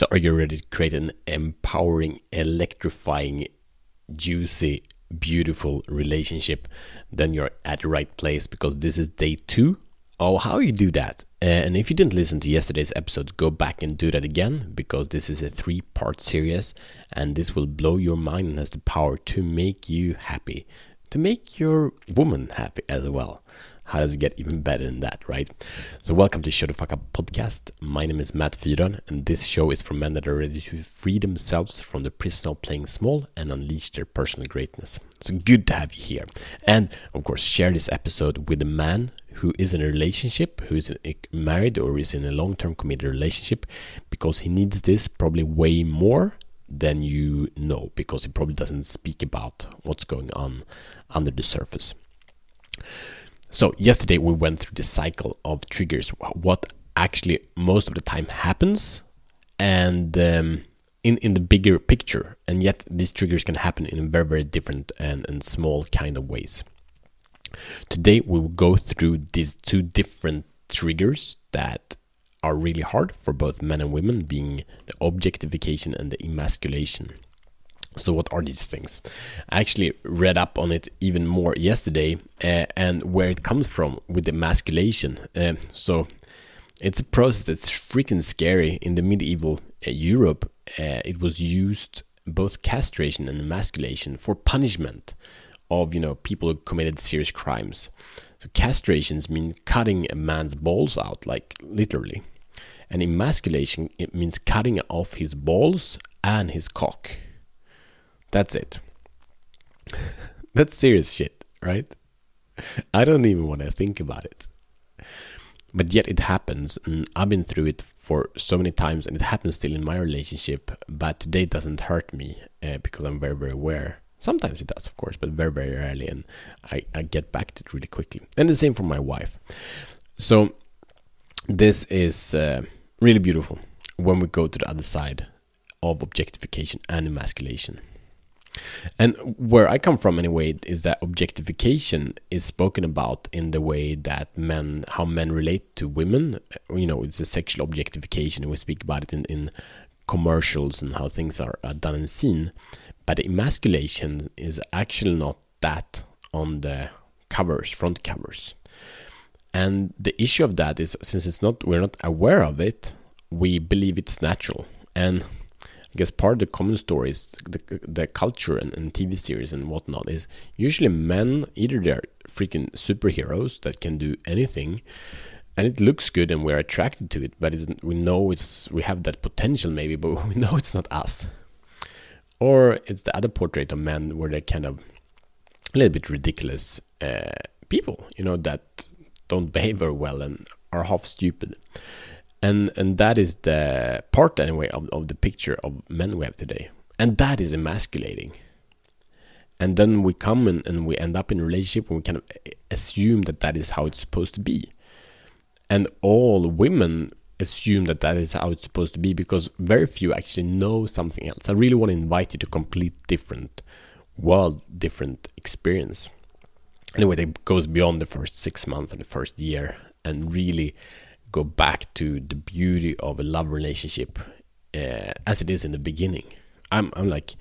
So, 0.00 0.06
are 0.12 0.16
you 0.16 0.32
ready 0.32 0.56
to 0.56 0.66
create 0.68 0.94
an 0.94 1.12
empowering, 1.26 2.20
electrifying, 2.32 3.48
juicy, 4.16 4.82
beautiful 5.18 5.82
relationship? 5.90 6.68
Then 7.12 7.34
you're 7.34 7.50
at 7.66 7.82
the 7.82 7.88
right 7.88 8.16
place 8.16 8.46
because 8.46 8.78
this 8.78 8.96
is 8.96 9.10
day 9.10 9.36
two 9.46 9.76
Oh, 10.18 10.38
how 10.38 10.58
you 10.58 10.72
do 10.72 10.90
that. 10.92 11.26
Uh, 11.42 11.48
and 11.48 11.76
if 11.76 11.90
you 11.90 11.96
didn't 11.96 12.14
listen 12.14 12.40
to 12.40 12.48
yesterday's 12.48 12.94
episode, 12.96 13.36
go 13.36 13.50
back 13.50 13.82
and 13.82 13.98
do 13.98 14.10
that 14.10 14.24
again 14.24 14.72
because 14.74 15.08
this 15.08 15.28
is 15.28 15.42
a 15.42 15.50
three 15.50 15.82
part 15.82 16.22
series 16.22 16.72
and 17.12 17.36
this 17.36 17.54
will 17.54 17.66
blow 17.66 17.98
your 17.98 18.16
mind 18.16 18.48
and 18.48 18.58
has 18.58 18.70
the 18.70 18.78
power 18.78 19.18
to 19.18 19.42
make 19.42 19.90
you 19.90 20.14
happy, 20.14 20.66
to 21.10 21.18
make 21.18 21.60
your 21.60 21.92
woman 22.10 22.48
happy 22.54 22.84
as 22.88 23.06
well. 23.06 23.42
How 23.90 23.98
does 23.98 24.14
it 24.14 24.20
get 24.20 24.34
even 24.36 24.60
better 24.60 24.84
than 24.84 25.00
that, 25.00 25.24
right? 25.26 25.50
So, 26.00 26.14
welcome 26.14 26.42
to 26.42 26.50
Show 26.52 26.66
the 26.66 26.74
Fuck 26.74 26.92
Up 26.92 27.12
podcast. 27.12 27.72
My 27.80 28.06
name 28.06 28.20
is 28.20 28.32
Matt 28.32 28.56
Fyron, 28.56 29.00
and 29.08 29.26
this 29.26 29.46
show 29.46 29.72
is 29.72 29.82
for 29.82 29.94
men 29.94 30.12
that 30.12 30.28
are 30.28 30.36
ready 30.36 30.60
to 30.60 30.84
free 30.84 31.18
themselves 31.18 31.80
from 31.80 32.04
the 32.04 32.12
prison 32.12 32.52
of 32.52 32.62
playing 32.62 32.86
small 32.86 33.26
and 33.36 33.50
unleash 33.50 33.90
their 33.90 34.04
personal 34.04 34.46
greatness. 34.46 35.00
So, 35.20 35.34
good 35.34 35.66
to 35.66 35.74
have 35.74 35.92
you 35.94 36.04
here. 36.04 36.24
And, 36.68 36.94
of 37.14 37.24
course, 37.24 37.42
share 37.42 37.72
this 37.72 37.88
episode 37.90 38.48
with 38.48 38.62
a 38.62 38.64
man 38.64 39.10
who 39.32 39.52
is 39.58 39.74
in 39.74 39.82
a 39.82 39.86
relationship, 39.86 40.60
who 40.68 40.76
is 40.76 40.94
married 41.32 41.76
or 41.76 41.98
is 41.98 42.14
in 42.14 42.24
a 42.24 42.30
long 42.30 42.54
term 42.54 42.76
committed 42.76 43.10
relationship, 43.10 43.66
because 44.08 44.40
he 44.40 44.48
needs 44.48 44.82
this 44.82 45.08
probably 45.08 45.42
way 45.42 45.82
more 45.82 46.34
than 46.68 47.02
you 47.02 47.50
know, 47.56 47.90
because 47.96 48.22
he 48.22 48.30
probably 48.30 48.54
doesn't 48.54 48.86
speak 48.86 49.20
about 49.20 49.66
what's 49.82 50.04
going 50.04 50.32
on 50.34 50.62
under 51.10 51.32
the 51.32 51.42
surface. 51.42 51.94
So 53.60 53.74
yesterday 53.76 54.16
we 54.16 54.32
went 54.32 54.58
through 54.58 54.76
the 54.76 54.82
cycle 54.82 55.38
of 55.44 55.66
triggers, 55.66 56.08
what 56.32 56.72
actually 56.96 57.40
most 57.58 57.88
of 57.88 57.94
the 57.94 58.00
time 58.00 58.24
happens, 58.24 59.02
and 59.58 60.16
um, 60.16 60.64
in 61.04 61.18
in 61.18 61.34
the 61.34 61.42
bigger 61.42 61.78
picture. 61.78 62.38
And 62.48 62.62
yet 62.62 62.84
these 62.90 63.12
triggers 63.12 63.44
can 63.44 63.56
happen 63.56 63.84
in 63.84 64.10
very 64.10 64.24
very 64.24 64.44
different 64.44 64.92
and, 64.98 65.28
and 65.28 65.44
small 65.44 65.84
kind 65.84 66.16
of 66.16 66.30
ways. 66.30 66.64
Today 67.90 68.22
we 68.24 68.40
will 68.40 68.56
go 68.66 68.76
through 68.76 69.26
these 69.34 69.56
two 69.56 69.82
different 69.82 70.46
triggers 70.70 71.36
that 71.52 71.98
are 72.42 72.54
really 72.54 72.80
hard 72.80 73.12
for 73.20 73.34
both 73.34 73.60
men 73.60 73.82
and 73.82 73.92
women, 73.92 74.22
being 74.22 74.64
the 74.86 74.94
objectification 75.02 75.92
and 75.94 76.10
the 76.10 76.24
emasculation. 76.24 77.12
So, 77.96 78.12
what 78.12 78.32
are 78.32 78.42
these 78.42 78.62
things? 78.62 79.02
I 79.48 79.60
actually 79.60 79.92
read 80.04 80.38
up 80.38 80.58
on 80.58 80.70
it 80.70 80.88
even 81.00 81.26
more 81.26 81.54
yesterday 81.56 82.18
uh, 82.42 82.66
and 82.76 83.02
where 83.02 83.30
it 83.30 83.42
comes 83.42 83.66
from 83.66 84.00
with 84.08 84.24
the 84.24 84.32
emasculation. 84.32 85.18
Uh, 85.34 85.54
so, 85.72 86.06
it's 86.80 87.00
a 87.00 87.04
process 87.04 87.42
that's 87.44 87.70
freaking 87.70 88.22
scary. 88.22 88.78
In 88.80 88.94
the 88.94 89.02
medieval 89.02 89.60
uh, 89.86 89.90
Europe, 89.90 90.50
uh, 90.78 91.02
it 91.04 91.20
was 91.20 91.40
used 91.42 92.02
both 92.26 92.62
castration 92.62 93.28
and 93.28 93.40
emasculation 93.40 94.16
for 94.16 94.34
punishment 94.34 95.14
of 95.70 95.94
you 95.94 96.00
know 96.00 96.16
people 96.16 96.48
who 96.48 96.56
committed 96.56 96.98
serious 96.98 97.30
crimes. 97.30 97.90
So 98.38 98.48
castrations 98.50 99.28
mean 99.28 99.54
cutting 99.64 100.06
a 100.10 100.14
man's 100.14 100.54
balls 100.54 100.96
out, 100.96 101.26
like 101.26 101.54
literally, 101.62 102.22
and 102.88 103.02
emasculation 103.02 103.90
it 103.98 104.14
means 104.14 104.38
cutting 104.38 104.80
off 104.88 105.14
his 105.14 105.34
balls 105.34 105.98
and 106.24 106.50
his 106.50 106.68
cock. 106.68 107.10
That's 108.30 108.54
it. 108.54 108.78
That's 110.54 110.76
serious 110.76 111.12
shit, 111.12 111.44
right? 111.62 111.86
I 112.92 113.04
don't 113.04 113.26
even 113.26 113.46
want 113.46 113.62
to 113.62 113.70
think 113.70 114.00
about 114.00 114.24
it. 114.24 114.46
But 115.72 115.92
yet 115.92 116.08
it 116.08 116.20
happens, 116.20 116.78
and 116.84 117.08
I've 117.14 117.28
been 117.28 117.44
through 117.44 117.66
it 117.66 117.82
for 117.96 118.30
so 118.36 118.56
many 118.56 118.72
times, 118.72 119.06
and 119.06 119.14
it 119.14 119.22
happens 119.22 119.54
still 119.54 119.74
in 119.74 119.84
my 119.84 119.96
relationship. 119.96 120.70
But 120.88 121.20
today 121.20 121.44
doesn't 121.46 121.82
hurt 121.82 122.12
me 122.12 122.42
uh, 122.62 122.78
because 122.78 123.04
I'm 123.04 123.20
very, 123.20 123.36
very 123.36 123.52
aware. 123.52 124.00
Sometimes 124.18 124.60
it 124.60 124.66
does, 124.66 124.86
of 124.86 124.96
course, 124.96 125.16
but 125.16 125.30
very, 125.30 125.52
very 125.52 125.74
rarely, 125.74 126.08
and 126.08 126.24
I, 126.70 126.82
I 126.94 127.02
get 127.02 127.32
back 127.32 127.52
to 127.52 127.64
it 127.64 127.72
really 127.72 127.86
quickly. 127.86 128.20
And 128.36 128.48
the 128.48 128.54
same 128.54 128.74
for 128.74 128.82
my 128.82 128.98
wife. 128.98 129.38
So 130.18 130.54
this 131.46 131.84
is 131.84 132.34
uh, 132.34 132.62
really 133.00 133.18
beautiful 133.20 133.58
when 133.96 134.18
we 134.18 134.26
go 134.26 134.46
to 134.46 134.58
the 134.58 134.68
other 134.68 134.82
side 134.82 135.26
of 135.82 136.02
objectification 136.02 136.80
and 136.88 137.06
emasculation. 137.06 137.80
And 138.98 139.16
where 139.38 139.68
I 139.68 139.78
come 139.78 139.98
from, 139.98 140.18
anyway, 140.18 140.58
is 140.66 140.82
that 140.82 140.98
objectification 141.02 142.14
is 142.30 142.44
spoken 142.44 142.84
about 142.84 143.28
in 143.32 143.50
the 143.50 143.60
way 143.60 143.94
that 143.94 144.36
men, 144.36 144.84
how 144.88 145.04
men 145.04 145.32
relate 145.32 145.76
to 145.76 145.88
women. 145.88 146.40
You 146.72 146.86
know, 146.86 147.02
it's 147.02 147.20
a 147.20 147.24
sexual 147.24 147.64
objectification, 147.64 148.44
and 148.44 148.50
we 148.50 148.56
speak 148.56 148.82
about 148.82 149.04
it 149.04 149.12
in, 149.12 149.24
in 149.26 149.50
commercials 150.06 150.82
and 150.82 150.94
how 150.94 151.08
things 151.08 151.40
are, 151.40 151.58
are 151.62 151.74
done 151.74 151.94
and 151.94 152.10
seen. 152.10 152.52
But 153.06 153.24
emasculation 153.24 154.30
is 154.36 154.60
actually 154.72 155.14
not 155.14 155.38
that 155.60 156.04
on 156.32 156.60
the 156.60 156.90
covers, 157.28 157.70
front 157.70 158.02
covers. 158.04 158.54
And 159.52 159.94
the 159.98 160.20
issue 160.22 160.44
of 160.44 160.56
that 160.56 160.78
is 160.78 160.96
since 161.02 161.26
it's 161.26 161.42
not 161.42 161.64
we're 161.64 161.80
not 161.80 161.96
aware 162.04 162.42
of 162.42 162.60
it, 162.60 162.94
we 163.30 163.58
believe 163.58 163.98
it's 163.98 164.22
natural. 164.22 164.66
And 164.94 165.24
I 165.92 165.98
guess 165.98 166.10
part 166.12 166.34
of 166.34 166.38
the 166.38 166.46
common 166.46 166.76
story 166.76 167.10
is 167.10 167.34
the, 167.44 167.80
the 167.86 168.06
culture 168.06 168.56
and, 168.56 168.72
and 168.74 168.94
TV 168.94 169.18
series 169.18 169.52
and 169.52 169.64
whatnot 169.64 170.08
is 170.08 170.28
usually 170.56 170.88
men 170.88 171.46
either 171.56 171.80
they're 171.80 172.02
freaking 172.28 172.70
superheroes 172.72 173.60
that 173.62 173.80
can 173.80 173.98
do 173.98 174.16
anything, 174.24 174.82
and 175.56 175.66
it 175.66 175.80
looks 175.80 176.08
good 176.08 176.30
and 176.30 176.44
we're 176.44 176.58
attracted 176.58 177.10
to 177.10 177.24
it, 177.24 177.32
but 177.40 177.54
we 177.82 177.94
know 177.96 178.30
it's 178.30 178.70
we 178.70 178.82
have 178.82 179.02
that 179.02 179.20
potential 179.20 179.70
maybe, 179.70 179.96
but 180.04 180.28
we 180.28 180.36
know 180.36 180.56
it's 180.56 180.74
not 180.74 180.86
us. 180.92 181.26
Or 182.38 182.78
it's 182.86 183.02
the 183.02 183.14
other 183.14 183.28
portrait 183.28 183.72
of 183.72 183.78
men 183.78 184.16
where 184.16 184.30
they're 184.30 184.40
kind 184.40 184.64
of 184.64 184.78
a 185.74 185.78
little 185.78 185.92
bit 185.92 186.08
ridiculous 186.08 186.80
uh, 187.00 187.32
people, 187.68 188.06
you 188.16 188.24
know, 188.24 188.36
that 188.36 188.88
don't 189.28 189.52
behave 189.52 189.78
very 189.78 189.92
well 189.92 190.22
and 190.22 190.46
are 190.72 190.84
half 190.84 191.04
stupid 191.04 191.56
and 192.42 192.70
and 192.76 192.98
that 192.98 193.18
is 193.18 193.34
the 193.36 194.02
part 194.12 194.40
anyway 194.40 194.68
of, 194.68 194.88
of 194.90 195.08
the 195.08 195.14
picture 195.14 195.58
of 195.62 195.82
men 195.88 196.16
we 196.18 196.24
have 196.24 196.36
today. 196.36 196.70
And 196.98 197.16
that 197.18 197.40
is 197.40 197.52
emasculating. 197.52 198.32
And 199.58 199.76
then 199.76 200.02
we 200.02 200.14
come 200.14 200.48
and, 200.48 200.66
and 200.66 200.86
we 200.86 200.96
end 200.96 201.16
up 201.16 201.30
in 201.30 201.40
a 201.40 201.44
relationship 201.44 201.90
and 201.90 201.98
we 201.98 202.02
kind 202.02 202.18
of 202.18 202.24
assume 202.70 203.22
that 203.22 203.40
that 203.40 203.56
is 203.56 203.70
how 203.70 203.84
it's 203.86 204.00
supposed 204.00 204.34
to 204.34 204.40
be. 204.40 204.72
And 205.68 205.86
all 206.00 206.48
women 206.48 207.12
assume 207.38 207.84
that 207.86 208.00
that 208.00 208.16
is 208.16 208.32
how 208.32 208.50
it's 208.50 208.62
supposed 208.62 208.94
to 208.94 208.98
be 208.98 209.12
because 209.14 209.50
very 209.58 209.86
few 209.86 210.12
actually 210.12 210.42
know 210.44 210.86
something 210.86 211.26
else. 211.28 211.48
I 211.48 211.52
really 211.52 211.74
want 211.74 211.90
to 211.90 211.96
invite 211.96 212.32
you 212.32 212.38
to 212.38 212.46
complete 212.46 212.94
different 213.06 213.62
world 214.16 214.62
different 214.78 215.28
experience. 215.36 216.08
Anyway 216.96 217.16
that 217.16 217.44
goes 217.44 217.66
beyond 217.66 218.02
the 218.02 218.06
first 218.06 218.38
six 218.38 218.66
months 218.66 218.92
and 218.92 219.00
the 219.00 219.04
first 219.04 219.38
year 219.38 219.76
and 220.04 220.32
really 220.32 220.74
go 221.32 221.44
back 221.44 221.92
to 221.94 222.20
the 222.20 222.34
beauty 222.34 222.96
of 222.98 223.20
a 223.20 223.22
love 223.22 223.50
relationship 223.50 224.18
uh, 224.74 225.12
as 225.26 225.40
it 225.40 225.50
is 225.50 225.64
in 225.64 225.72
the 225.72 225.78
beginning. 225.78 226.24
I'm 226.72 226.92
I'm 226.94 227.08
like 227.08 227.36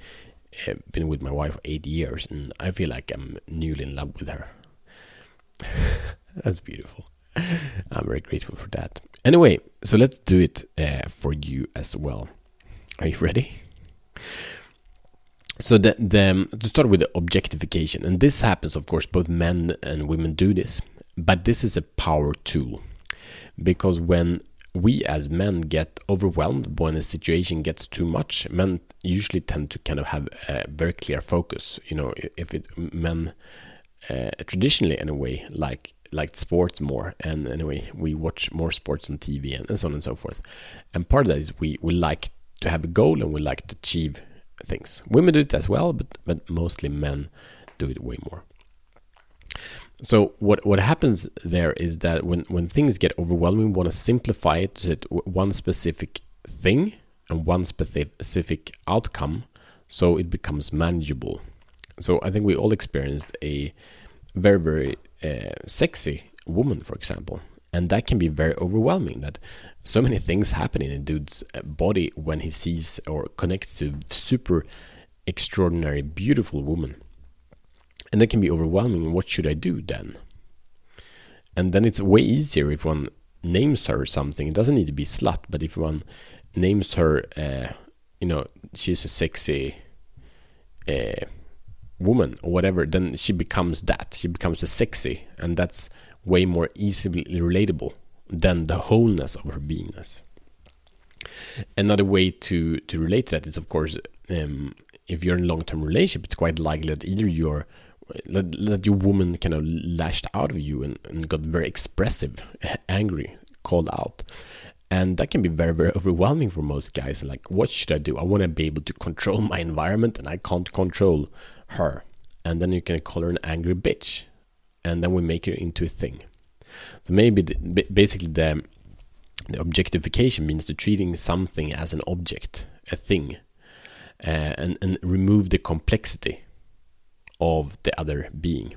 uh, 0.67 0.73
been 0.91 1.07
with 1.07 1.21
my 1.21 1.31
wife 1.31 1.57
eight 1.65 1.85
years, 1.85 2.27
and 2.29 2.53
I 2.59 2.71
feel 2.71 2.89
like 2.89 3.11
I'm 3.13 3.37
newly 3.47 3.83
in 3.83 3.95
love 3.95 4.19
with 4.19 4.29
her. 4.29 4.49
That's 6.35 6.59
beautiful. 6.59 7.05
I'm 7.35 8.05
very 8.05 8.21
grateful 8.21 8.55
for 8.55 8.67
that. 8.69 9.01
Anyway, 9.23 9.59
so 9.83 9.97
let's 9.97 10.17
do 10.19 10.39
it 10.39 10.69
uh, 10.77 11.07
for 11.07 11.33
you 11.33 11.67
as 11.75 11.95
well. 11.95 12.27
Are 12.99 13.07
you 13.07 13.17
ready? 13.17 13.61
So 15.59 15.77
the, 15.77 15.95
the 15.99 16.47
to 16.57 16.69
start 16.69 16.89
with 16.89 17.01
the 17.01 17.09
objectification, 17.15 18.05
and 18.05 18.19
this 18.19 18.41
happens, 18.41 18.75
of 18.75 18.85
course, 18.85 19.05
both 19.05 19.29
men 19.29 19.75
and 19.83 20.07
women 20.07 20.33
do 20.33 20.53
this, 20.53 20.81
but 21.17 21.43
this 21.43 21.63
is 21.63 21.77
a 21.77 21.81
power 21.81 22.33
tool 22.43 22.81
because 23.63 23.99
when 23.99 24.41
we 24.73 25.03
as 25.05 25.29
men 25.29 25.61
get 25.61 25.99
overwhelmed 26.07 26.79
when 26.79 26.95
a 26.95 27.01
situation 27.01 27.61
gets 27.61 27.87
too 27.87 28.05
much 28.05 28.47
men 28.49 28.79
usually 29.03 29.41
tend 29.41 29.69
to 29.71 29.79
kind 29.79 29.99
of 29.99 30.05
have 30.07 30.27
a 30.47 30.63
very 30.69 30.93
clear 30.93 31.21
focus 31.21 31.79
you 31.87 31.97
know 31.97 32.13
if 32.37 32.53
it 32.53 32.67
men 32.77 33.33
uh, 34.09 34.29
traditionally 34.45 34.97
anyway 34.99 35.45
like 35.51 35.93
liked 36.11 36.35
sports 36.35 36.81
more 36.81 37.13
and 37.19 37.47
anyway 37.47 37.89
we 37.93 38.13
watch 38.13 38.51
more 38.51 38.71
sports 38.71 39.09
on 39.09 39.17
tv 39.17 39.55
and, 39.55 39.69
and 39.69 39.79
so 39.79 39.87
on 39.87 39.93
and 39.93 40.03
so 40.03 40.15
forth. 40.15 40.41
And 40.93 41.07
part 41.07 41.27
of 41.27 41.33
that 41.33 41.39
is 41.39 41.59
we 41.59 41.77
we 41.81 41.93
like 41.93 42.31
to 42.61 42.69
have 42.69 42.83
a 42.83 42.87
goal 42.87 43.21
and 43.21 43.31
we 43.31 43.41
like 43.41 43.67
to 43.67 43.75
achieve 43.75 44.21
things. 44.65 45.03
Women 45.07 45.33
do 45.33 45.39
it 45.41 45.53
as 45.53 45.69
well 45.69 45.93
but 45.93 46.17
but 46.25 46.49
mostly 46.49 46.89
men 46.89 47.29
do 47.77 47.89
it 47.89 48.01
way 48.03 48.17
more 48.29 48.43
so 50.01 50.33
what 50.39 50.65
what 50.65 50.79
happens 50.79 51.27
there 51.43 51.73
is 51.73 51.99
that 51.99 52.23
when 52.23 52.41
when 52.47 52.67
things 52.67 52.97
get 52.97 53.17
overwhelming, 53.19 53.67
we 53.67 53.71
want 53.73 53.91
to 53.91 53.95
simplify 53.95 54.57
it 54.57 54.75
to 54.75 54.95
one 55.09 55.51
specific 55.51 56.21
thing 56.47 56.93
and 57.29 57.45
one 57.45 57.65
specific 57.65 58.75
outcome, 58.87 59.43
so 59.87 60.17
it 60.17 60.29
becomes 60.29 60.71
manageable. 60.71 61.41
So 61.99 62.19
I 62.23 62.31
think 62.31 62.45
we 62.45 62.55
all 62.55 62.71
experienced 62.71 63.35
a 63.43 63.73
very 64.35 64.59
very 64.59 64.95
uh, 65.21 65.55
sexy 65.67 66.31
woman, 66.47 66.79
for 66.79 66.95
example, 66.95 67.41
and 67.73 67.89
that 67.89 68.07
can 68.07 68.17
be 68.17 68.29
very 68.29 68.55
overwhelming 68.55 69.19
that 69.19 69.37
so 69.83 70.01
many 70.01 70.17
things 70.17 70.51
happen 70.51 70.81
in 70.81 70.91
a 70.91 70.99
dude's 70.99 71.43
uh, 71.53 71.61
body 71.61 72.11
when 72.15 72.39
he 72.39 72.49
sees 72.49 73.01
or 73.05 73.25
connects 73.35 73.77
to 73.79 73.95
super 74.09 74.65
extraordinary 75.27 76.01
beautiful 76.01 76.63
woman 76.63 76.95
and 78.11 78.21
that 78.21 78.29
can 78.29 78.41
be 78.41 78.51
overwhelming. 78.51 79.13
What 79.13 79.27
should 79.27 79.47
i 79.47 79.53
do 79.53 79.81
then? 79.81 80.17
And 81.55 81.73
then 81.73 81.85
it's 81.85 81.99
way 81.99 82.21
easier 82.21 82.71
if 82.71 82.85
one 82.85 83.09
names 83.43 83.87
her 83.87 84.05
something. 84.05 84.47
It 84.47 84.53
doesn't 84.53 84.75
need 84.75 84.87
to 84.87 84.93
be 84.93 85.05
slut 85.05 85.43
but 85.49 85.63
if 85.63 85.77
one 85.77 86.03
names 86.55 86.95
her 86.95 87.25
uh, 87.37 87.73
you 88.19 88.27
know 88.27 88.47
she's 88.73 89.05
a 89.05 89.07
sexy 89.07 89.75
uh, 90.87 91.25
woman 91.99 92.35
or 92.41 92.51
whatever 92.51 92.85
then 92.85 93.15
she 93.15 93.33
becomes 93.33 93.81
that. 93.83 94.15
She 94.17 94.27
becomes 94.27 94.63
a 94.63 94.67
sexy. 94.67 95.27
And 95.37 95.57
that's 95.57 95.89
way 96.25 96.45
more 96.45 96.69
easily 96.75 97.23
relatable 97.25 97.93
than 98.29 98.65
the 98.65 98.77
wholeness 98.77 99.35
of 99.35 99.45
her 99.45 99.59
beingness. 99.59 100.21
Another 101.77 102.05
way 102.05 102.31
to 102.31 102.77
to 102.77 102.99
relate 102.99 103.27
to 103.27 103.31
that 103.35 103.47
is, 103.47 103.57
of 103.57 103.67
course, 103.67 103.97
um, 104.29 104.73
if 105.07 105.23
you're 105.23 105.35
in 105.35 105.43
a 105.43 105.47
long-term 105.47 105.83
relationship, 105.83 106.25
it's 106.25 106.35
quite 106.35 106.59
likely 106.59 106.93
that 106.93 107.03
either 107.03 107.27
you're 107.27 107.65
that, 108.25 108.65
that 108.65 108.85
your 108.85 108.95
woman 108.95 109.37
kind 109.37 109.53
of 109.53 109.63
lashed 109.65 110.27
out 110.33 110.51
of 110.51 110.59
you 110.59 110.83
and, 110.83 110.99
and 111.05 111.29
got 111.29 111.41
very 111.41 111.67
expressive, 111.67 112.35
angry, 112.89 113.37
called 113.63 113.89
out. 113.93 114.23
And 114.91 115.17
that 115.17 115.29
can 115.29 115.41
be 115.41 115.49
very, 115.49 115.73
very 115.73 115.91
overwhelming 115.95 116.49
for 116.49 116.63
most 116.63 116.93
guys. 116.93 117.23
Like, 117.23 117.49
what 117.51 117.69
should 117.69 117.91
I 117.91 117.99
do? 117.99 118.17
I 118.17 118.23
want 118.23 118.41
to 118.41 118.47
be 118.47 118.65
able 118.65 118.81
to 118.81 118.93
control 118.93 119.39
my 119.41 119.59
environment 119.59 120.17
and 120.17 120.27
I 120.27 120.37
can't 120.37 120.71
control 120.71 121.29
her. 121.67 122.03
And 122.43 122.61
then 122.61 122.71
you 122.71 122.81
can 122.81 122.99
call 122.99 123.21
her 123.23 123.29
an 123.29 123.37
angry 123.43 123.75
bitch 123.75 124.23
and 124.83 125.03
then 125.03 125.13
we 125.13 125.21
make 125.21 125.47
it 125.47 125.59
into 125.59 125.85
a 125.85 125.89
thing. 125.89 126.21
So 127.03 127.13
maybe 127.13 127.41
the, 127.43 127.85
basically 127.93 128.31
the, 128.31 128.63
the 129.47 129.61
objectification 129.61 130.47
means 130.47 130.65
to 130.65 130.73
treating 130.73 131.15
something 131.15 131.73
as 131.73 131.93
an 131.93 132.01
object, 132.07 132.65
a 132.91 132.95
thing, 132.95 133.37
uh, 134.25 134.53
and, 134.57 134.77
and 134.81 134.97
remove 135.03 135.49
the 135.49 135.57
complexity 135.57 136.43
of 137.39 137.77
the 137.83 137.99
other 137.99 138.29
being. 138.39 138.75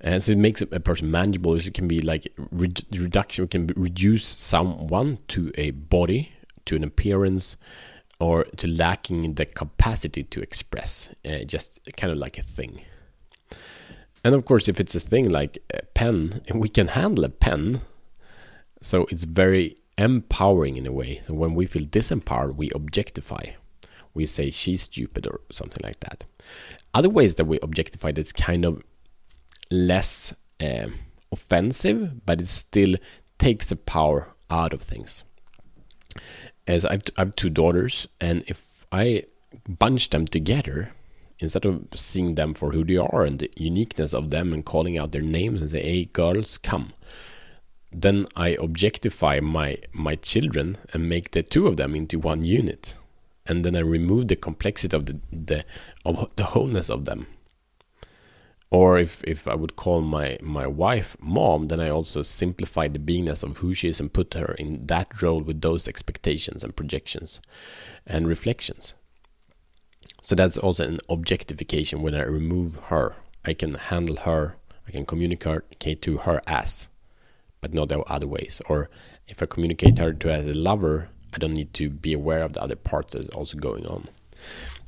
And 0.00 0.22
so 0.22 0.32
it 0.32 0.38
makes 0.38 0.60
a 0.60 0.66
person 0.66 1.10
manageable. 1.10 1.54
It 1.54 1.72
can 1.72 1.88
be 1.88 2.00
like 2.00 2.32
reduction, 2.50 3.44
it 3.44 3.50
can 3.50 3.66
reduce 3.74 4.26
someone 4.26 5.18
to 5.28 5.50
a 5.56 5.70
body, 5.70 6.32
to 6.66 6.76
an 6.76 6.84
appearance, 6.84 7.56
or 8.20 8.44
to 8.56 8.66
lacking 8.66 9.34
the 9.34 9.46
capacity 9.46 10.22
to 10.22 10.40
express, 10.40 11.10
uh, 11.24 11.38
just 11.44 11.78
kind 11.96 12.12
of 12.12 12.18
like 12.18 12.38
a 12.38 12.42
thing. 12.42 12.82
And 14.22 14.34
of 14.34 14.44
course, 14.44 14.68
if 14.68 14.80
it's 14.80 14.94
a 14.94 15.00
thing 15.00 15.28
like 15.28 15.58
a 15.72 15.82
pen, 15.94 16.42
we 16.54 16.68
can 16.68 16.88
handle 16.88 17.24
a 17.24 17.28
pen. 17.28 17.80
So 18.82 19.06
it's 19.10 19.24
very 19.24 19.76
empowering 19.96 20.76
in 20.76 20.86
a 20.86 20.92
way. 20.92 21.22
So 21.26 21.34
when 21.34 21.54
we 21.54 21.66
feel 21.66 21.84
disempowered, 21.84 22.56
we 22.56 22.70
objectify. 22.70 23.44
We 24.14 24.26
say 24.26 24.50
she's 24.50 24.82
stupid 24.82 25.26
or 25.26 25.40
something 25.50 25.80
like 25.82 26.00
that. 26.00 26.24
Other 26.92 27.10
ways 27.10 27.34
that 27.34 27.46
we 27.46 27.58
objectify 27.60 28.12
that's 28.12 28.32
kind 28.32 28.64
of 28.64 28.82
less 29.70 30.32
uh, 30.60 30.88
offensive, 31.32 32.24
but 32.24 32.40
it 32.40 32.48
still 32.48 32.94
takes 33.38 33.68
the 33.68 33.76
power 33.76 34.34
out 34.50 34.72
of 34.72 34.82
things. 34.82 35.24
As 36.66 36.86
I've, 36.86 37.02
I 37.18 37.22
have 37.22 37.36
two 37.36 37.50
daughters, 37.50 38.06
and 38.20 38.44
if 38.46 38.64
I 38.92 39.24
bunch 39.68 40.10
them 40.10 40.26
together, 40.26 40.92
instead 41.40 41.64
of 41.64 41.88
seeing 41.94 42.36
them 42.36 42.54
for 42.54 42.70
who 42.70 42.84
they 42.84 42.96
are 42.96 43.24
and 43.24 43.38
the 43.38 43.50
uniqueness 43.56 44.14
of 44.14 44.30
them 44.30 44.52
and 44.52 44.64
calling 44.64 44.96
out 44.96 45.12
their 45.12 45.22
names 45.22 45.60
and 45.60 45.70
say, 45.70 45.82
"Hey, 45.82 46.04
girls, 46.06 46.56
come," 46.58 46.92
then 47.92 48.26
I 48.36 48.50
objectify 48.50 49.40
my 49.40 49.78
my 49.92 50.14
children 50.16 50.78
and 50.92 51.08
make 51.08 51.32
the 51.32 51.42
two 51.42 51.66
of 51.66 51.76
them 51.76 51.94
into 51.94 52.18
one 52.18 52.42
unit, 52.42 52.96
and 53.46 53.64
then 53.64 53.76
I 53.76 53.80
remove 53.80 54.28
the 54.28 54.36
complexity 54.36 54.96
of 54.96 55.06
the 55.06 55.20
the 55.30 55.64
of 56.04 56.30
the 56.36 56.44
wholeness 56.44 56.90
of 56.90 57.04
them. 57.04 57.26
Or 58.70 58.98
if, 58.98 59.22
if 59.22 59.46
I 59.46 59.54
would 59.54 59.76
call 59.76 60.00
my, 60.00 60.36
my 60.42 60.66
wife 60.66 61.16
mom, 61.20 61.68
then 61.68 61.78
I 61.78 61.90
also 61.90 62.22
simplify 62.22 62.88
the 62.88 62.98
beingness 62.98 63.44
of 63.44 63.58
who 63.58 63.72
she 63.72 63.88
is 63.88 64.00
and 64.00 64.12
put 64.12 64.34
her 64.34 64.56
in 64.58 64.86
that 64.86 65.22
role 65.22 65.42
with 65.42 65.60
those 65.60 65.86
expectations 65.86 66.64
and 66.64 66.74
projections 66.74 67.40
and 68.04 68.26
reflections. 68.26 68.96
So 70.24 70.34
that's 70.34 70.58
also 70.58 70.88
an 70.88 70.98
objectification 71.08 72.02
when 72.02 72.16
I 72.16 72.22
remove 72.24 72.74
her. 72.86 73.14
I 73.44 73.54
can 73.54 73.74
handle 73.74 74.16
her, 74.16 74.56
I 74.88 74.90
can 74.90 75.06
communicate 75.06 76.02
to 76.02 76.16
her 76.16 76.42
as, 76.44 76.88
but 77.60 77.74
not 77.74 77.90
the 77.90 78.00
other 78.00 78.26
ways. 78.26 78.60
Or 78.68 78.90
if 79.28 79.40
I 79.40 79.46
communicate 79.46 79.98
her 79.98 80.12
to 80.12 80.32
as 80.32 80.48
a 80.48 80.54
lover, 80.54 81.10
I 81.34 81.38
don't 81.38 81.52
need 81.52 81.74
to 81.74 81.90
be 81.90 82.12
aware 82.12 82.42
of 82.42 82.52
the 82.54 82.62
other 82.62 82.76
parts 82.76 83.14
that's 83.14 83.28
also 83.30 83.58
going 83.58 83.86
on. 83.86 84.08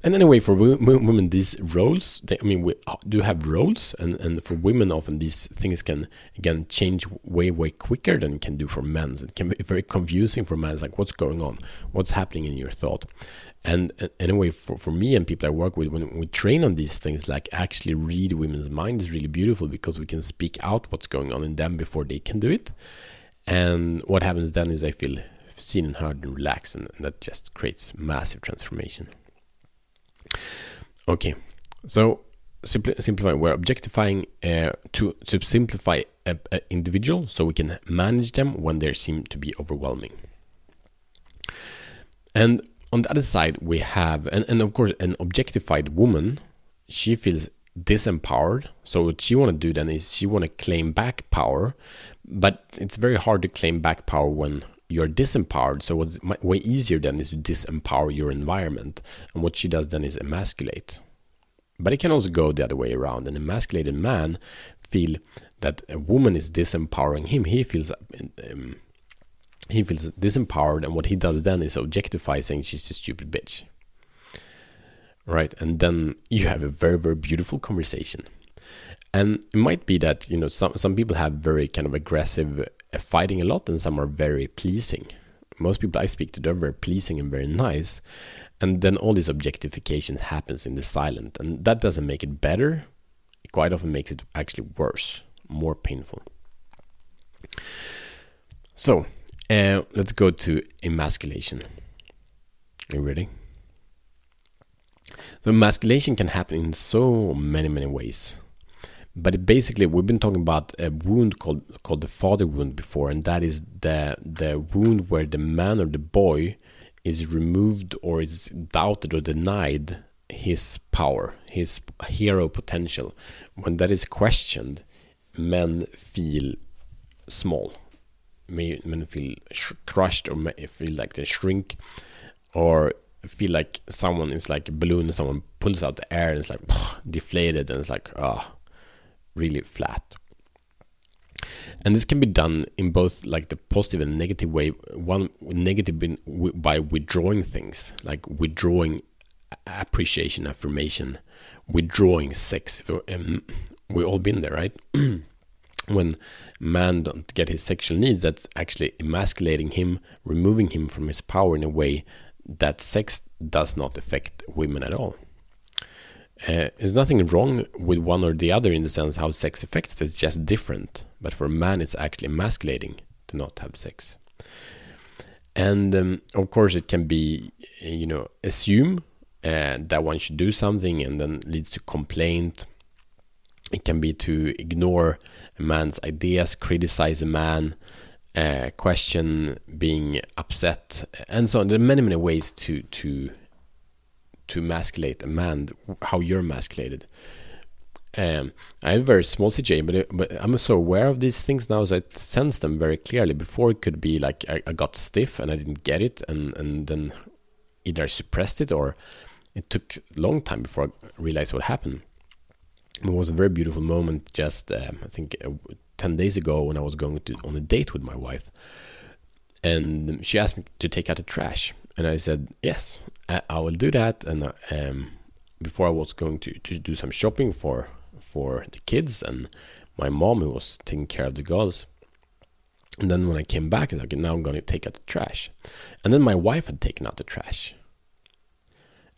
And 0.05 0.15
anyway, 0.15 0.39
for 0.39 0.55
women, 0.55 1.31
these 1.31 1.57
roles, 1.61 2.21
they, 2.23 2.39
I 2.41 2.45
mean, 2.45 2.63
we 2.63 2.75
uh, 2.87 2.97
do 3.09 3.23
have 3.23 3.45
roles, 3.47 3.95
and, 3.99 4.15
and 4.21 4.45
for 4.45 4.55
women, 4.55 4.93
often 4.93 5.19
these 5.19 5.49
things 5.49 5.83
can 5.83 6.07
again 6.39 6.67
change 6.69 7.07
way, 7.25 7.51
way 7.51 7.71
quicker 7.71 8.17
than 8.17 8.35
it 8.35 8.41
can 8.41 8.57
do 8.57 8.69
for 8.69 8.83
men. 8.83 9.17
It 9.21 9.35
can 9.35 9.49
be 9.49 9.57
very 9.65 9.83
confusing 9.83 10.45
for 10.45 10.57
men. 10.57 10.73
It's 10.73 10.83
like, 10.83 10.99
what's 10.99 11.13
going 11.13 11.43
on? 11.43 11.59
What's 11.91 12.13
happening 12.13 12.45
in 12.45 12.57
your 12.57 12.71
thought? 12.71 13.07
And 13.65 14.11
anyway, 14.21 14.51
for, 14.51 14.79
for 14.79 14.93
me 14.93 15.17
and 15.17 15.27
people 15.27 15.49
I 15.49 15.51
work 15.51 15.77
with, 15.77 15.89
when 15.89 16.17
we 16.17 16.27
train 16.27 16.63
on 16.63 16.77
these 16.77 16.99
things, 16.99 17.29
like 17.29 17.49
actually 17.51 17.95
read 17.95 18.35
women's 18.35 18.71
mind 18.71 19.01
is 19.01 19.11
really 19.11 19.27
beautiful 19.27 19.67
because 19.67 19.99
we 19.99 20.07
can 20.07 20.23
speak 20.23 20.57
out 20.63 20.87
what's 20.93 21.09
going 21.09 21.33
on 21.33 21.43
in 21.43 21.57
them 21.57 21.77
before 21.77 22.05
they 22.05 22.21
can 22.21 22.39
do 22.39 22.51
it. 22.51 22.71
And 23.45 24.03
what 24.05 24.23
happens 24.23 24.53
then 24.53 24.71
is 24.71 24.85
I 24.85 24.93
feel 24.93 25.19
seen 25.57 25.85
and 25.87 25.97
heard 25.97 26.25
and 26.25 26.35
relaxed, 26.35 26.75
and, 26.75 26.89
that 27.01 27.21
just 27.21 27.55
creates 27.55 27.97
massive 27.97 28.41
transformation. 28.41 29.09
Okay, 31.09 31.35
so 31.87 32.21
simpli- 32.63 33.01
simplify. 33.03 33.33
We're 33.33 33.53
objectifying 33.53 34.27
uh, 34.43 34.73
to 34.93 35.15
to 35.27 35.41
simplify 35.41 36.03
an 36.25 36.41
individual, 36.71 37.27
so 37.29 37.45
we 37.45 37.55
can 37.55 37.79
manage 37.89 38.33
them 38.33 38.61
when 38.61 38.79
they 38.81 38.93
seem 38.93 39.25
to 39.25 39.39
be 39.39 39.53
overwhelming. 39.61 40.13
And 42.35 42.63
on 42.93 43.03
the 43.03 43.11
other 43.11 43.23
side, 43.23 43.59
we 43.61 43.79
have, 43.79 44.27
and, 44.29 44.45
and 44.49 44.61
of 44.61 44.75
course, 44.75 44.93
an 45.01 45.17
objectified 45.19 45.91
woman. 45.91 46.41
She 46.89 47.17
feels 47.17 47.49
disempowered. 47.79 48.69
So 48.85 49.03
what 49.03 49.21
she 49.21 49.35
want 49.35 49.53
to 49.53 49.67
do 49.67 49.73
then 49.73 49.89
is 49.89 50.15
she 50.15 50.27
want 50.27 50.45
to 50.45 50.51
claim 50.65 50.93
back 50.93 51.29
power, 51.31 51.75
but 52.25 52.65
it's 52.77 52.97
very 52.97 53.17
hard 53.17 53.43
to 53.43 53.49
claim 53.49 53.81
back 53.81 54.07
power 54.07 54.29
when 54.29 54.65
you're 54.89 55.09
disempowered. 55.09 55.83
So 55.83 55.97
what's 55.97 56.19
way 56.43 56.59
easier 56.59 56.99
then 56.99 57.19
is 57.19 57.31
to 57.31 57.37
disempower 57.37 58.15
your 58.15 58.31
environment. 58.31 59.03
And 59.35 59.43
what 59.43 59.57
she 59.57 59.69
does 59.69 59.89
then 59.89 60.05
is 60.05 60.17
emasculate. 60.17 61.01
But 61.79 61.93
it 61.93 61.99
can 61.99 62.11
also 62.11 62.31
go 62.31 62.53
the 62.53 62.65
other 62.65 62.77
way 62.77 62.93
around. 62.93 63.29
An 63.29 63.37
emasculated 63.37 63.95
man 63.95 64.39
feel 64.91 65.17
that 65.61 65.83
a 65.89 65.99
woman 65.99 66.37
is 66.37 66.51
disempowering 66.51 67.29
him. 67.29 67.45
He 67.45 67.63
feels 67.63 67.91
um, 68.51 68.77
he 69.69 69.83
feels 69.83 70.11
disempowered, 70.13 70.85
and 70.85 70.95
what 70.95 71.07
he 71.07 71.17
does 71.17 71.43
then 71.43 71.63
is 71.63 71.77
objectify, 71.77 72.41
saying 72.41 72.63
she's 72.63 72.89
a 72.91 72.95
stupid 72.95 73.31
bitch. 73.31 73.65
Right, 75.27 75.53
and 75.59 75.81
then 75.81 76.15
you 76.31 76.47
have 76.47 76.63
a 76.63 76.69
very 76.69 76.99
very 76.99 77.17
beautiful 77.17 77.59
conversation. 77.59 78.23
And 79.13 79.45
it 79.53 79.59
might 79.59 79.87
be 79.87 79.99
that 79.99 80.31
you 80.31 80.37
know 80.37 80.49
some 80.49 80.75
some 80.77 80.95
people 80.95 81.17
have 81.17 81.33
very 81.35 81.69
kind 81.69 81.87
of 81.87 81.95
aggressive 81.95 82.69
fighting 82.99 83.41
a 83.41 83.45
lot, 83.45 83.69
and 83.69 83.81
some 83.81 83.99
are 84.01 84.07
very 84.07 84.47
pleasing. 84.47 85.07
Most 85.59 85.81
people 85.81 86.01
I 86.01 86.07
speak 86.07 86.33
to, 86.33 86.41
they're 86.41 86.55
very 86.55 86.75
pleasing 86.75 87.19
and 87.19 87.31
very 87.31 87.47
nice, 87.47 88.01
and 88.61 88.81
then 88.83 88.97
all 88.97 89.15
this 89.15 89.29
objectification 89.29 90.17
happens 90.17 90.67
in 90.67 90.75
the 90.75 90.83
silent, 90.83 91.39
and 91.41 91.65
that 91.65 91.81
doesn't 91.81 92.07
make 92.07 92.23
it 92.23 92.41
better. 92.41 92.85
It 93.43 93.53
quite 93.53 93.73
often 93.73 93.93
makes 93.93 94.11
it 94.11 94.23
actually 94.35 94.69
worse, 94.77 95.23
more 95.49 95.75
painful. 95.75 96.23
So, 98.75 99.07
uh, 99.49 99.83
let's 99.95 100.13
go 100.13 100.31
to 100.31 100.63
emasculation. 100.83 101.63
Are 102.93 102.97
you 102.97 103.03
ready? 103.03 103.29
So, 105.41 105.51
emasculation 105.51 106.17
can 106.17 106.29
happen 106.29 106.59
in 106.59 106.73
so 106.75 107.33
many, 107.33 107.69
many 107.69 107.87
ways 107.87 108.37
but 109.17 109.47
basically 109.47 109.87
we've 109.87 110.07
been 110.07 110.19
talking 110.19 110.43
about 110.43 110.73
a 110.79 110.91
wound 110.91 111.39
called 111.39 111.63
called 111.83 112.03
the 112.03 112.09
father 112.09 112.47
wound 112.47 112.77
before 112.77 113.11
and 113.11 113.25
that 113.25 113.43
is 113.43 113.63
the 113.81 114.17
the 114.25 114.59
wound 114.59 115.11
where 115.11 115.27
the 115.27 115.39
man 115.39 115.81
or 115.81 115.87
the 115.87 115.99
boy 115.99 116.57
is 117.05 117.27
removed 117.27 117.97
or 118.03 118.21
is 118.21 118.47
doubted 118.47 119.15
or 119.15 119.21
denied 119.21 119.99
his 120.29 120.79
power 120.91 121.35
his 121.57 121.81
hero 122.09 122.49
potential. 122.49 123.15
When 123.55 123.79
that 123.79 123.91
is 123.91 124.05
questioned 124.05 124.83
men 125.37 125.87
feel 125.97 126.55
small. 127.29 127.73
Men 128.49 129.07
feel 129.07 129.35
crushed 129.87 130.29
or 130.29 130.37
feel 130.69 130.93
like 130.93 131.15
they 131.15 131.25
shrink 131.25 131.77
or 132.55 132.93
feel 133.27 133.51
like 133.51 133.81
someone 133.89 134.33
is 134.33 134.49
like 134.49 134.69
a 134.69 134.73
balloon 134.73 135.07
and 135.07 135.15
someone 135.15 135.43
pulls 135.59 135.83
out 135.83 135.97
the 135.97 136.13
air 136.13 136.29
and 136.29 136.39
it's 136.39 136.51
like 136.51 136.61
deflated 137.11 137.71
and 137.71 137.81
it's 137.81 137.91
like 137.91 138.11
ah. 138.17 138.53
oh, 138.53 138.56
really 139.37 139.61
flat. 139.61 140.03
and 141.85 141.95
this 141.95 142.05
can 142.05 142.19
be 142.21 142.27
done 142.27 142.65
in 142.77 142.91
both 142.91 143.25
like 143.27 143.49
the 143.49 143.57
positive 143.57 144.01
and 144.01 144.19
negative 144.19 144.51
way 144.51 144.69
one 144.95 145.29
negative 145.41 146.03
by 146.55 146.79
withdrawing 146.79 147.43
things 147.43 147.93
like 148.03 148.27
withdrawing 148.27 149.01
appreciation 149.67 150.47
affirmation 150.47 151.19
withdrawing 151.69 152.33
sex. 152.35 152.83
Um, 153.09 153.43
we 153.89 154.05
all 154.05 154.19
been 154.19 154.41
there 154.41 154.53
right? 154.53 154.75
When 155.89 156.17
man 156.59 157.05
don't 157.05 157.33
get 157.35 157.49
his 157.49 157.63
sexual 157.63 157.97
needs 157.97 158.21
that's 158.23 158.49
actually 158.57 158.95
emasculating 158.99 159.71
him 159.71 160.01
removing 160.25 160.71
him 160.71 160.89
from 160.89 161.07
his 161.07 161.21
power 161.21 161.55
in 161.55 161.63
a 161.63 161.69
way 161.69 162.05
that 162.45 162.81
sex 162.81 163.23
does 163.49 163.77
not 163.77 163.97
affect 163.97 164.43
women 164.49 164.83
at 164.83 164.93
all 164.93 165.15
uh, 166.43 166.69
there's 166.77 166.95
nothing 166.95 167.25
wrong 167.27 167.65
with 167.79 167.99
one 167.99 168.23
or 168.23 168.33
the 168.33 168.53
other 168.53 168.73
in 168.73 168.83
the 168.83 168.91
sense 168.91 169.17
how 169.17 169.31
sex 169.31 169.63
affects. 169.63 170.01
It's 170.03 170.19
just 170.19 170.45
different. 170.45 171.05
But 171.21 171.33
for 171.35 171.47
a 171.47 171.51
man, 171.51 171.81
it's 171.81 171.95
actually 171.99 172.29
emasculating 172.29 172.97
to 173.29 173.37
not 173.37 173.59
have 173.61 173.75
sex. 173.75 174.17
And 175.55 175.95
um, 175.95 176.23
of 176.35 176.51
course, 176.51 176.75
it 176.75 176.89
can 176.89 177.07
be, 177.07 177.53
you 177.81 178.07
know, 178.07 178.29
assume 178.45 179.03
uh, 179.43 179.79
that 179.81 180.05
one 180.05 180.19
should 180.19 180.37
do 180.37 180.53
something 180.53 181.01
and 181.01 181.19
then 181.21 181.41
leads 181.47 181.71
to 181.71 181.81
complaint. 181.81 182.67
It 183.73 183.85
can 183.85 184.01
be 184.01 184.13
to 184.13 184.55
ignore 184.59 185.19
a 185.59 185.63
man's 185.63 185.99
ideas, 186.05 186.55
criticize 186.55 187.23
a 187.23 187.27
man, 187.27 187.75
uh, 188.35 188.71
question 188.77 189.59
being 189.79 190.21
upset, 190.37 191.05
and 191.29 191.49
so 191.49 191.61
on. 191.61 191.69
There 191.69 191.77
are 191.77 191.83
many, 191.83 192.03
many 192.03 192.17
ways 192.17 192.53
to 192.53 192.83
to 192.83 193.31
to 194.49 194.63
masculate 194.63 195.23
a 195.23 195.27
man, 195.27 195.71
how 196.03 196.21
you're 196.21 196.43
masculated. 196.43 197.07
Um, 198.17 198.53
I 198.83 198.93
have 198.93 199.03
a 199.03 199.05
very 199.05 199.25
small 199.25 199.51
situation, 199.51 199.87
but, 199.87 200.07
but 200.11 200.33
I'm 200.41 200.57
so 200.57 200.77
aware 200.77 201.09
of 201.09 201.21
these 201.21 201.43
things 201.43 201.69
now, 201.69 201.85
so 201.85 201.97
I 201.97 202.03
sense 202.15 202.59
them 202.61 202.79
very 202.79 202.97
clearly. 202.97 203.35
Before 203.35 203.71
it 203.71 203.83
could 203.83 204.01
be 204.01 204.19
like 204.19 204.45
I, 204.49 204.63
I 204.67 204.73
got 204.73 204.97
stiff 204.97 205.39
and 205.39 205.51
I 205.51 205.57
didn't 205.57 205.85
get 205.85 206.01
it, 206.01 206.23
and, 206.29 206.57
and 206.57 206.87
then 206.87 207.13
either 207.85 208.05
I 208.05 208.07
suppressed 208.07 208.61
it 208.61 208.73
or 208.73 208.97
it 209.55 209.69
took 209.69 209.97
a 209.97 210.21
long 210.21 210.43
time 210.43 210.63
before 210.63 210.85
I 210.85 211.09
realized 211.19 211.53
what 211.53 211.63
happened. 211.65 212.03
It 213.03 213.11
was 213.11 213.29
a 213.29 213.35
very 213.35 213.51
beautiful 213.51 213.83
moment 213.83 214.33
just, 214.33 214.73
um, 214.73 214.99
I 215.05 215.09
think, 215.09 215.37
uh, 215.45 215.51
10 215.99 216.17
days 216.17 216.37
ago 216.37 216.63
when 216.63 216.77
I 216.77 216.81
was 216.81 216.95
going 216.95 217.19
to, 217.21 217.35
on 217.45 217.57
a 217.57 217.61
date 217.61 217.93
with 217.93 218.03
my 218.03 218.17
wife. 218.17 218.51
And 219.63 220.25
she 220.25 220.39
asked 220.39 220.57
me 220.57 220.65
to 220.79 220.89
take 220.89 221.11
out 221.11 221.17
the 221.17 221.23
trash. 221.23 221.75
And 221.97 222.07
I 222.07 222.17
said, 222.17 222.49
yes, 222.63 222.99
I, 223.29 223.43
I 223.49 223.59
will 223.61 223.71
do 223.73 223.91
that. 223.91 224.25
And 224.25 224.53
um, 224.71 225.13
before 225.63 225.87
I 225.87 225.91
was 225.91 226.13
going 226.13 226.39
to, 226.41 226.59
to 226.59 226.79
do 226.79 226.95
some 226.95 227.11
shopping 227.11 227.53
for 227.53 227.89
for 228.19 228.65
the 228.73 228.79
kids 228.81 229.23
and 229.23 229.49
my 229.99 230.09
mom 230.09 230.41
who 230.41 230.51
was 230.51 230.79
taking 230.85 231.07
care 231.07 231.27
of 231.27 231.35
the 231.35 231.43
girls. 231.43 231.87
And 232.99 233.11
then 233.11 233.29
when 233.29 233.37
I 233.37 233.43
came 233.43 233.69
back, 233.69 233.93
I 233.93 233.97
was 233.97 234.03
like, 234.03 234.13
now 234.13 234.33
I'm 234.33 234.43
going 234.43 234.57
to 234.57 234.63
take 234.63 234.87
out 234.87 234.95
the 234.95 235.01
trash. 235.07 235.51
And 236.03 236.13
then 236.13 236.23
my 236.23 236.35
wife 236.35 236.67
had 236.67 236.81
taken 236.81 237.07
out 237.07 237.17
the 237.17 237.25
trash. 237.25 237.75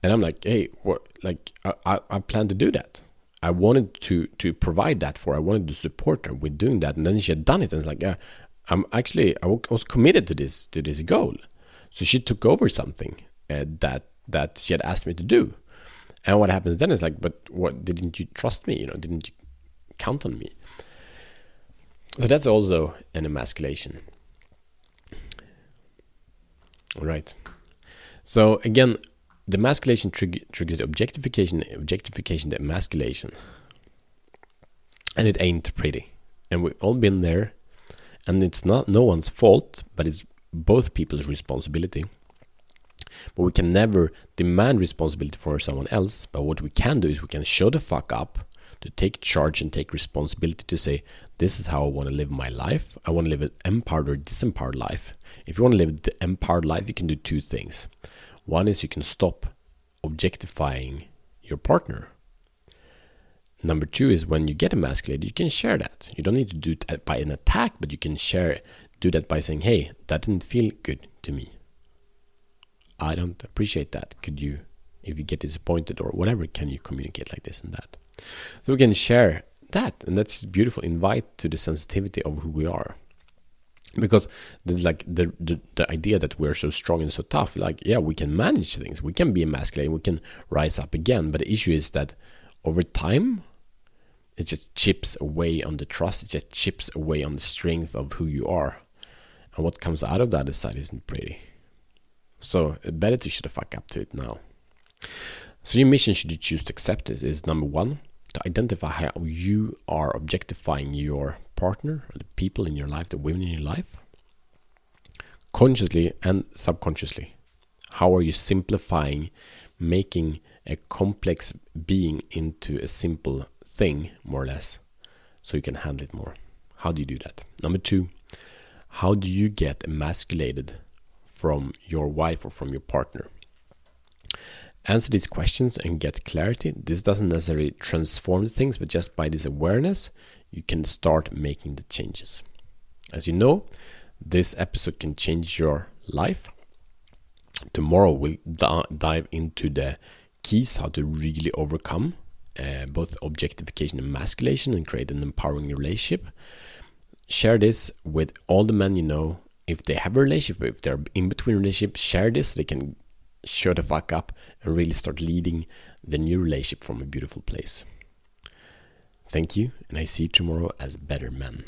And 0.03 0.13
I'm 0.13 0.21
like, 0.21 0.45
hey, 0.45 0.69
what? 0.83 1.03
Like, 1.23 1.53
I, 1.65 1.75
I, 1.87 2.01
I 2.11 2.19
plan 2.21 2.49
to 2.49 2.55
do 2.55 2.71
that. 2.73 3.03
I 3.41 3.51
wanted 3.51 3.95
to 4.03 4.27
to 4.27 4.53
provide 4.53 5.01
that 5.01 5.17
for. 5.17 5.33
Her. 5.33 5.37
I 5.37 5.41
wanted 5.41 5.69
to 5.69 5.75
support 5.75 6.27
her 6.27 6.35
with 6.35 6.59
doing 6.59 6.81
that, 6.81 6.97
and 6.97 7.07
then 7.07 7.21
she 7.21 7.31
had 7.33 7.45
done 7.45 7.63
it, 7.63 7.73
and 7.73 7.81
it's 7.81 7.87
like, 7.87 8.03
yeah, 8.03 8.17
I'm 8.69 8.85
actually 8.93 9.37
I 9.43 9.47
was 9.47 9.85
committed 9.85 10.27
to 10.29 10.35
this 10.35 10.67
to 10.69 10.83
this 10.83 11.03
goal. 11.03 11.37
So 11.91 12.05
she 12.05 12.19
took 12.21 12.45
over 12.45 12.69
something 12.69 13.17
uh, 13.51 13.65
that 13.81 14.05
that 14.27 14.59
she 14.59 14.75
had 14.75 14.83
asked 14.83 15.07
me 15.07 15.15
to 15.15 15.23
do. 15.23 15.55
And 16.25 16.39
what 16.39 16.51
happens 16.51 16.79
then 16.79 16.91
is 16.91 17.03
like, 17.03 17.21
but 17.21 17.41
what 17.49 17.85
didn't 17.85 18.19
you 18.21 18.27
trust 18.35 18.67
me? 18.67 18.79
You 18.79 18.87
know, 18.87 18.95
didn't 18.95 19.29
you 19.29 19.35
count 19.97 20.27
on 20.27 20.39
me? 20.39 20.53
So 22.19 22.27
that's 22.27 22.47
also 22.47 22.95
an 23.15 23.25
emasculation. 23.25 24.01
All 26.99 27.07
right. 27.07 27.33
So 28.25 28.61
again, 28.65 28.99
the 29.47 29.57
emasculation 29.57 30.11
trig- 30.11 30.45
triggers 30.53 30.81
objectification, 30.81 31.65
objectification, 31.73 32.51
the 32.51 32.57
emasculation. 32.61 33.31
And 35.17 35.27
it 35.27 35.37
ain't 35.41 35.75
pretty. 35.75 36.13
And 36.51 36.63
we've 36.63 36.75
all 36.81 36.95
been 36.95 37.23
there. 37.23 37.55
And 38.27 38.43
it's 38.43 38.65
not 38.65 38.89
no 38.89 39.03
one's 39.03 39.29
fault, 39.29 39.83
but 39.97 40.07
it's 40.07 40.27
both 40.53 40.93
people's 40.93 41.27
responsibility. 41.27 42.05
But 43.35 43.43
we 43.43 43.53
can 43.53 43.73
never 43.73 44.13
demand 44.37 44.81
responsibility 44.81 45.39
for 45.39 45.59
someone 45.59 45.89
else. 45.91 46.27
But 46.27 46.43
what 46.43 46.61
we 46.61 46.71
can 46.71 47.01
do 47.01 47.09
is 47.09 47.23
we 47.23 47.29
can 47.29 47.45
show 47.45 47.71
the 47.71 47.81
fuck 47.81 48.13
up 48.13 48.41
to 48.81 48.91
take 48.91 49.21
charge 49.21 49.61
and 49.61 49.73
take 49.73 49.93
responsibility 49.93 50.65
to 50.67 50.79
say, 50.79 51.03
this 51.39 51.59
is 51.59 51.69
how 51.69 51.85
I 51.85 51.89
want 51.89 52.09
to 52.09 52.15
live 52.15 52.31
my 52.31 52.49
life. 52.49 52.97
I 53.05 53.11
want 53.11 53.27
to 53.27 53.31
live 53.31 53.43
an 53.43 53.51
empowered 53.65 54.09
or 54.09 54.17
disempowered 54.17 54.77
life. 54.77 55.15
If 55.47 55.59
you 55.59 55.65
want 55.65 55.73
to 55.73 55.79
live 55.79 56.03
the 56.03 56.13
empowered 56.23 56.65
life, 56.65 56.85
you 56.87 56.95
can 56.95 57.07
do 57.07 57.17
two 57.17 57.41
things. 57.41 57.89
One 58.45 58.69
is 58.69 58.83
you 58.83 58.89
can 58.89 59.03
stop 59.03 59.47
objectifying 60.05 61.05
your 61.43 61.59
partner. 61.59 62.09
Number 63.63 63.87
two 63.87 64.11
is 64.11 64.27
when 64.27 64.47
you 64.47 64.55
get 64.55 64.73
emasculated, 64.73 65.25
you 65.25 65.33
can 65.33 65.49
share 65.49 65.77
that. 65.79 66.11
You 66.17 66.23
don't 66.23 66.35
need 66.35 66.51
to 66.51 66.57
do 66.57 66.77
it 66.89 67.05
by 67.05 67.17
an 67.17 67.33
attack, 67.33 67.75
but 67.81 67.91
you 67.91 67.99
can 67.99 68.15
share, 68.15 68.61
do 69.01 69.11
that 69.11 69.27
by 69.27 69.41
saying, 69.41 69.63
hey, 69.63 69.91
that 70.07 70.23
didn't 70.23 70.45
feel 70.45 70.71
good 70.85 71.09
to 71.23 71.33
me. 71.33 71.51
I 73.01 73.15
don't 73.15 73.43
appreciate 73.45 73.93
that. 73.93 74.15
Could 74.23 74.41
you, 74.41 74.61
if 75.03 75.19
you 75.19 75.25
get 75.25 75.41
disappointed 75.41 76.01
or 76.01 76.11
whatever, 76.11 76.47
can 76.47 76.69
you 76.69 76.79
communicate 76.79 77.33
like 77.33 77.45
this 77.45 77.61
and 77.61 77.73
that? 77.73 77.97
So 78.63 78.73
we 78.73 78.79
can 78.79 78.93
share 78.93 79.45
that, 79.71 80.03
and 80.07 80.19
that's 80.19 80.45
beautiful. 80.45 80.83
Invite 80.83 81.39
to 81.39 81.49
the 81.49 81.57
sensitivity 81.57 82.23
of 82.23 82.39
who 82.39 82.49
we 82.49 82.67
are, 82.67 82.97
because 83.95 84.27
like 84.67 85.05
the, 85.07 85.33
the 85.39 85.61
the 85.77 85.91
idea 85.91 86.19
that 86.19 86.39
we're 86.41 86.55
so 86.55 86.71
strong 86.71 87.03
and 87.03 87.13
so 87.13 87.23
tough. 87.23 87.55
Like, 87.55 87.81
yeah, 87.87 87.99
we 87.99 88.15
can 88.15 88.37
manage 88.37 88.77
things. 88.77 89.03
We 89.03 89.13
can 89.13 89.33
be 89.33 89.43
emasculated. 89.43 89.93
We 89.93 90.01
can 90.01 90.21
rise 90.51 90.79
up 90.79 90.95
again. 90.95 91.31
But 91.31 91.43
the 91.43 91.53
issue 91.53 91.73
is 91.73 91.91
that 91.91 92.15
over 92.65 92.83
time, 92.83 93.45
it 94.37 94.45
just 94.45 94.75
chips 94.75 95.17
away 95.21 95.63
on 95.63 95.77
the 95.77 95.85
trust. 95.85 96.23
It 96.23 96.31
just 96.31 96.51
chips 96.51 96.91
away 96.95 97.23
on 97.23 97.35
the 97.35 97.41
strength 97.41 97.95
of 97.95 98.15
who 98.15 98.27
you 98.27 98.47
are, 98.47 98.81
and 99.55 99.65
what 99.65 99.81
comes 99.81 100.03
out 100.03 100.21
of 100.21 100.31
that 100.33 100.53
side 100.55 100.77
isn't 100.77 101.07
pretty. 101.07 101.39
So 102.39 102.77
better 102.85 103.17
to 103.17 103.29
shut 103.29 103.43
the 103.43 103.49
fuck 103.49 103.75
up 103.77 103.89
to 103.89 104.01
it 104.01 104.15
now. 104.15 104.39
So 105.63 105.79
your 105.79 105.89
mission, 105.89 106.15
should 106.15 106.31
you 106.31 106.39
choose 106.39 106.65
to 106.65 106.73
accept 106.73 107.07
this, 107.07 107.23
is 107.23 107.47
number 107.47 107.67
one 107.67 108.01
to 108.35 108.41
identify 108.47 108.91
how 108.91 109.13
you 109.23 109.77
are 109.89 110.15
objectifying 110.17 110.95
your 110.95 111.39
partner, 111.57 112.05
the 112.15 112.25
people 112.37 112.67
in 112.67 112.77
your 112.77 112.87
life, 112.87 113.09
the 113.09 113.19
women 113.19 113.43
in 113.43 113.49
your 113.49 113.63
life, 113.63 113.87
consciously 115.53 116.13
and 116.23 116.45
subconsciously. 116.55 117.35
How 117.91 118.15
are 118.15 118.23
you 118.23 118.33
simplifying, 118.33 119.31
making 119.81 120.41
a 120.67 120.77
complex 120.89 121.53
being 121.87 122.23
into 122.31 122.79
a 122.79 122.89
simple 122.89 123.47
thing, 123.65 124.11
more 124.25 124.43
or 124.43 124.47
less, 124.47 124.79
so 125.43 125.57
you 125.57 125.63
can 125.63 125.77
handle 125.77 126.05
it 126.05 126.15
more? 126.15 126.35
How 126.77 126.93
do 126.93 127.01
you 127.01 127.07
do 127.07 127.19
that? 127.19 127.45
Number 127.63 127.79
two, 127.79 128.09
how 128.89 129.15
do 129.15 129.29
you 129.29 129.49
get 129.49 129.85
emasculated 129.85 130.75
from 131.39 131.73
your 131.87 132.09
wife 132.09 132.45
or 132.45 132.51
from 132.51 132.71
your 132.71 132.81
partner? 132.81 133.29
Answer 134.85 135.11
these 135.11 135.27
questions 135.27 135.77
and 135.77 136.01
get 136.01 136.25
clarity. 136.25 136.73
This 136.75 137.03
doesn't 137.03 137.29
necessarily 137.29 137.71
transform 137.73 138.49
things, 138.49 138.79
but 138.79 138.89
just 138.89 139.15
by 139.15 139.29
this 139.29 139.45
awareness, 139.45 140.11
you 140.51 140.63
can 140.63 140.85
start 140.85 141.33
making 141.33 141.77
the 141.77 141.85
changes. 141.85 142.43
As 143.13 143.27
you 143.27 143.35
know, 143.35 143.67
this 144.25 144.55
episode 144.59 144.99
can 144.99 145.15
change 145.15 145.59
your 145.59 145.89
life. 146.09 146.49
Tomorrow, 147.73 148.13
we'll 148.13 148.37
dive 148.97 149.29
into 149.31 149.69
the 149.69 149.97
keys 150.43 150.79
how 150.79 150.89
to 150.89 151.05
really 151.05 151.53
overcome 151.53 152.15
uh, 152.59 152.87
both 152.87 153.17
objectification 153.23 153.99
and 153.99 154.13
masculation 154.13 154.75
and 154.75 154.87
create 154.87 155.11
an 155.11 155.23
empowering 155.23 155.69
relationship. 155.69 156.29
Share 157.29 157.59
this 157.59 157.91
with 158.05 158.33
all 158.47 158.65
the 158.65 158.73
men 158.73 158.97
you 158.97 159.03
know 159.03 159.39
if 159.69 159.83
they 159.83 159.95
have 159.95 160.17
a 160.17 160.21
relationship, 160.21 160.65
if 160.65 160.81
they're 160.81 161.01
in 161.15 161.29
between 161.29 161.57
relationships, 161.57 162.01
share 162.01 162.31
this 162.31 162.49
so 162.49 162.59
they 162.59 162.65
can 162.65 162.97
shut 163.45 163.77
the 163.77 163.83
fuck 163.83 164.13
up 164.13 164.33
and 164.63 164.75
really 164.75 164.93
start 164.93 165.21
leading 165.21 165.67
the 166.03 166.19
new 166.19 166.41
relationship 166.41 166.83
from 166.83 167.01
a 167.01 167.05
beautiful 167.05 167.43
place. 167.43 167.85
Thank 169.29 169.57
you, 169.57 169.73
and 169.89 169.99
I 169.99 170.07
see 170.07 170.25
you 170.25 170.29
tomorrow 170.29 170.71
as 170.81 170.97
better 170.97 171.31
men. 171.31 171.67